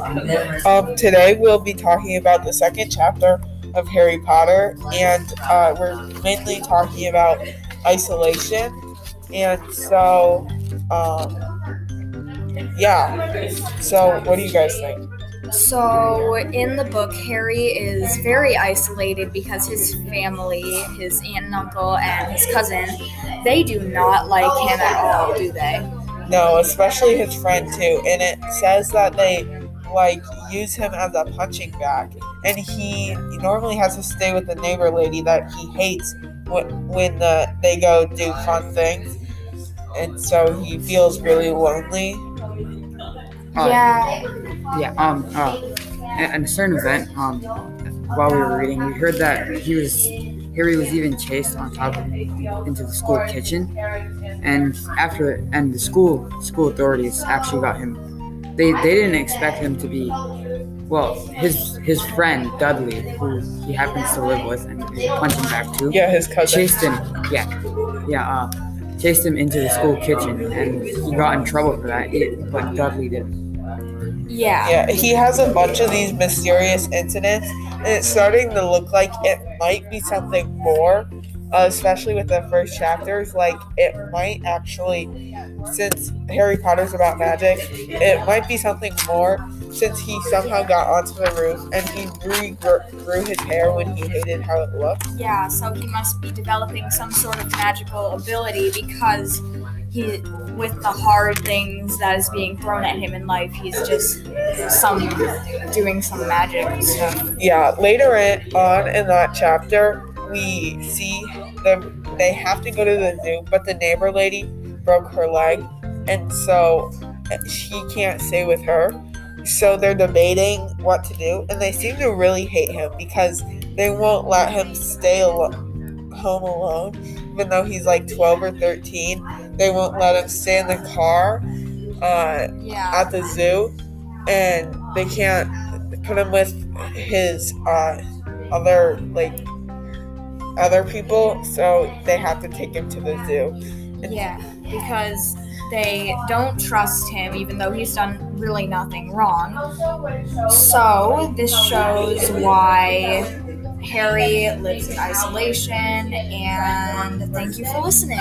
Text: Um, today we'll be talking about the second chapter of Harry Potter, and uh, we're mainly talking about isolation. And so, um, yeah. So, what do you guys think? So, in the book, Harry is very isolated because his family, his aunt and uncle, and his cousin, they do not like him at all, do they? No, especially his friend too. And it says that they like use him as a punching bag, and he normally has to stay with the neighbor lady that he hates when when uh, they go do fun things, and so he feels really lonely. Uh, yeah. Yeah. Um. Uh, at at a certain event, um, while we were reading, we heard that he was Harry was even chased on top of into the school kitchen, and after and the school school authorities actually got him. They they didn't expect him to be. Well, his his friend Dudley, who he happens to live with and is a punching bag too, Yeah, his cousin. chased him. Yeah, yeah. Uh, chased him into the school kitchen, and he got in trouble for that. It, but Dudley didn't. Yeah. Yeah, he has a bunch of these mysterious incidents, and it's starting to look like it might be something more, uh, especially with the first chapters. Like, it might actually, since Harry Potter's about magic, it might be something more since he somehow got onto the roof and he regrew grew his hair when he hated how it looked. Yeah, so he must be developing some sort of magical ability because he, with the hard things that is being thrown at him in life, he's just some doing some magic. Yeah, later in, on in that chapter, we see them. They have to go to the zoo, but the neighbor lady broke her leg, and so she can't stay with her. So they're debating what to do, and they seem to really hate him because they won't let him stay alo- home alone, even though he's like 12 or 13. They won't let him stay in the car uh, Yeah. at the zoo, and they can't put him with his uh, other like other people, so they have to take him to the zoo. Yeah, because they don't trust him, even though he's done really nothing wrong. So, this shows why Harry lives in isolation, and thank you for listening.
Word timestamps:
Um, 0.00 0.96
today 0.96 1.36
we'll 1.38 1.60
be 1.60 1.74
talking 1.74 2.16
about 2.16 2.44
the 2.44 2.52
second 2.52 2.90
chapter 2.90 3.40
of 3.74 3.86
Harry 3.88 4.18
Potter, 4.20 4.76
and 4.94 5.32
uh, 5.42 5.76
we're 5.78 6.06
mainly 6.22 6.60
talking 6.60 7.08
about 7.08 7.46
isolation. 7.86 8.72
And 9.32 9.60
so, 9.72 10.48
um, 10.90 11.36
yeah. 12.78 13.50
So, 13.80 14.20
what 14.24 14.36
do 14.36 14.42
you 14.42 14.52
guys 14.52 14.74
think? 14.78 15.08
So, 15.52 16.36
in 16.36 16.76
the 16.76 16.84
book, 16.84 17.12
Harry 17.12 17.66
is 17.66 18.16
very 18.18 18.56
isolated 18.56 19.32
because 19.32 19.66
his 19.66 19.94
family, 20.08 20.62
his 20.98 21.20
aunt 21.20 21.46
and 21.46 21.54
uncle, 21.54 21.96
and 21.98 22.32
his 22.32 22.46
cousin, 22.52 22.88
they 23.44 23.62
do 23.62 23.80
not 23.80 24.28
like 24.28 24.70
him 24.70 24.80
at 24.80 24.96
all, 24.96 25.36
do 25.36 25.52
they? 25.52 25.78
No, 26.28 26.58
especially 26.58 27.16
his 27.16 27.34
friend 27.34 27.66
too. 27.72 28.02
And 28.06 28.22
it 28.22 28.38
says 28.52 28.90
that 28.90 29.16
they 29.16 29.59
like 29.92 30.22
use 30.50 30.74
him 30.74 30.92
as 30.94 31.14
a 31.14 31.24
punching 31.36 31.72
bag, 31.72 32.16
and 32.44 32.58
he 32.58 33.14
normally 33.38 33.76
has 33.76 33.96
to 33.96 34.02
stay 34.02 34.32
with 34.32 34.46
the 34.46 34.54
neighbor 34.56 34.90
lady 34.90 35.22
that 35.22 35.50
he 35.52 35.70
hates 35.72 36.14
when 36.46 36.88
when 36.88 37.22
uh, 37.22 37.54
they 37.62 37.78
go 37.78 38.06
do 38.06 38.32
fun 38.44 38.72
things, 38.72 39.18
and 39.98 40.20
so 40.20 40.52
he 40.60 40.78
feels 40.78 41.20
really 41.20 41.50
lonely. 41.50 42.14
Uh, 43.56 43.66
yeah. 43.66 44.78
Yeah. 44.78 44.94
Um. 44.96 45.24
Uh, 45.34 45.60
at 46.18 46.34
at 46.34 46.40
a 46.42 46.48
certain 46.48 46.76
event, 46.76 47.16
um, 47.16 47.40
while 47.40 48.30
we 48.30 48.36
were 48.36 48.58
reading, 48.58 48.84
we 48.84 48.92
heard 48.92 49.16
that 49.16 49.56
he 49.58 49.74
was 49.74 50.06
Harry 50.54 50.76
was 50.76 50.92
even 50.92 51.16
chased 51.16 51.56
on 51.56 51.72
top 51.72 51.96
of 51.96 52.04
into 52.12 52.84
the 52.84 52.92
school 52.92 53.22
kitchen, 53.28 53.76
and 54.42 54.76
after 54.98 55.46
and 55.52 55.72
the 55.72 55.78
school 55.78 56.30
school 56.42 56.68
authorities 56.68 57.22
actually 57.22 57.62
got 57.62 57.78
him. 57.78 57.96
They 58.56 58.72
they 58.72 58.94
didn't 58.94 59.14
expect 59.16 59.58
him 59.58 59.76
to 59.78 59.86
be. 59.88 60.10
Well, 60.88 61.14
his 61.28 61.76
his 61.78 62.02
friend 62.16 62.50
Dudley, 62.58 63.00
who 63.12 63.38
he 63.66 63.72
happens 63.72 64.12
to 64.14 64.24
live 64.24 64.44
with 64.44 64.64
and 64.66 64.82
is 64.98 65.04
a 65.04 65.16
punching 65.18 65.42
bag 65.44 65.78
too, 65.78 65.90
Yeah, 65.92 66.10
his 66.10 66.26
cousin. 66.26 66.60
chased 66.60 66.80
him. 66.82 66.94
Yeah, 67.30 67.46
yeah. 68.08 68.28
Uh, 68.28 68.50
chased 68.98 69.24
him 69.24 69.36
into 69.38 69.60
the 69.60 69.68
school 69.70 69.96
kitchen, 69.96 70.52
and 70.52 70.82
he 70.82 71.14
got 71.14 71.38
in 71.38 71.44
trouble 71.44 71.76
for 71.80 71.86
that. 71.86 72.12
It, 72.12 72.50
but 72.50 72.74
Dudley 72.74 73.08
didn't. 73.08 73.49
Yeah. 74.28 74.68
Yeah, 74.68 74.90
he 74.90 75.10
has 75.10 75.38
a 75.38 75.52
bunch 75.52 75.80
of 75.80 75.90
these 75.90 76.12
mysterious 76.12 76.88
incidents, 76.92 77.48
and 77.48 77.86
it's 77.86 78.06
starting 78.06 78.50
to 78.50 78.70
look 78.70 78.92
like 78.92 79.12
it 79.24 79.40
might 79.58 79.88
be 79.90 80.00
something 80.00 80.48
more, 80.58 81.10
uh, 81.52 81.64
especially 81.66 82.14
with 82.14 82.28
the 82.28 82.46
first 82.48 82.76
chapters. 82.78 83.34
Like, 83.34 83.56
it 83.76 83.94
might 84.12 84.42
actually, 84.44 85.34
since 85.72 86.12
Harry 86.28 86.56
Potter's 86.56 86.94
about 86.94 87.18
magic, 87.18 87.58
it 87.70 88.24
might 88.24 88.46
be 88.46 88.56
something 88.56 88.92
more 89.06 89.38
since 89.72 89.98
he 90.00 90.20
somehow 90.30 90.62
got 90.62 90.86
onto 90.88 91.14
the 91.14 91.30
roof 91.40 91.60
and 91.72 91.88
he 91.90 92.06
regrew 92.28 93.04
grew 93.04 93.24
his 93.24 93.38
hair 93.40 93.72
when 93.72 93.96
he 93.96 94.06
hated 94.08 94.42
how 94.42 94.62
it 94.62 94.74
looked. 94.74 95.06
Yeah, 95.16 95.48
so 95.48 95.72
he 95.72 95.86
must 95.86 96.20
be 96.20 96.30
developing 96.32 96.90
some 96.90 97.12
sort 97.12 97.38
of 97.40 97.50
magical 97.52 98.12
ability 98.12 98.70
because 98.72 99.40
he, 99.90 100.18
with 100.56 100.80
the 100.82 100.92
hard 100.92 101.38
things 101.40 101.98
that 101.98 102.18
is 102.18 102.30
being 102.30 102.56
thrown 102.58 102.84
at 102.84 102.96
him 102.96 103.12
in 103.12 103.26
life, 103.26 103.52
he's 103.52 103.76
just 103.88 104.24
some 104.70 105.00
doing 105.72 106.00
some 106.00 106.26
magic. 106.28 106.66
Yeah, 107.38 107.74
later 107.78 108.14
in, 108.16 108.54
on 108.54 108.88
in 108.88 109.06
that 109.08 109.34
chapter, 109.34 110.06
we 110.30 110.80
see 110.82 111.24
them. 111.64 112.04
They 112.18 112.32
have 112.32 112.62
to 112.62 112.70
go 112.70 112.84
to 112.84 112.90
the 112.90 113.18
zoo, 113.24 113.44
but 113.50 113.64
the 113.64 113.74
neighbor 113.74 114.12
lady 114.12 114.44
broke 114.84 115.12
her 115.12 115.26
leg, 115.26 115.64
and 116.06 116.32
so 116.32 116.90
she 117.48 117.82
can't 117.92 118.20
stay 118.20 118.46
with 118.46 118.62
her. 118.62 118.92
So 119.44 119.76
they're 119.76 119.94
debating 119.94 120.60
what 120.82 121.02
to 121.04 121.14
do, 121.14 121.46
and 121.48 121.60
they 121.60 121.72
seem 121.72 121.96
to 121.96 122.12
really 122.12 122.44
hate 122.44 122.70
him 122.70 122.92
because 122.98 123.42
they 123.74 123.90
won't 123.90 124.28
let 124.28 124.52
him 124.52 124.74
stay 124.74 125.22
alo- 125.22 125.50
home 126.14 126.42
alone, 126.42 127.29
even 127.40 127.48
though 127.48 127.64
he's 127.64 127.86
like 127.86 128.06
12 128.06 128.42
or 128.42 128.50
13. 128.52 129.56
They 129.56 129.70
won't 129.70 129.98
let 129.98 130.22
him 130.22 130.28
stay 130.28 130.58
in 130.58 130.66
the 130.66 130.76
car 130.94 131.42
uh, 132.02 132.48
Yeah. 132.60 132.90
at 132.94 133.10
the 133.10 133.22
zoo, 133.22 133.74
and 134.28 134.74
they 134.94 135.06
can't 135.06 135.50
put 136.04 136.18
him 136.18 136.30
with 136.30 136.52
his 136.94 137.54
uh, 137.66 138.02
other 138.52 138.98
like 139.12 139.38
other 140.58 140.84
people, 140.84 141.42
so 141.44 141.90
they 142.04 142.18
have 142.18 142.40
to 142.42 142.48
take 142.48 142.74
him 142.74 142.88
to 142.90 143.00
the 143.00 143.16
zoo. 143.26 143.54
Yeah, 144.10 144.38
because 144.62 145.36
they 145.70 146.14
don't 146.28 146.58
trust 146.60 147.08
him, 147.10 147.34
even 147.34 147.56
though 147.56 147.70
he's 147.70 147.94
done 147.94 148.18
really 148.36 148.66
nothing 148.66 149.12
wrong. 149.12 149.54
So, 150.50 151.32
this 151.36 151.54
shows 151.66 152.30
why 152.32 153.24
Harry 153.84 154.50
lives 154.60 154.88
in 154.88 154.98
isolation, 154.98 156.12
and 156.14 157.32
thank 157.32 157.58
you 157.58 157.64
for 157.66 157.80
listening. 157.80 158.18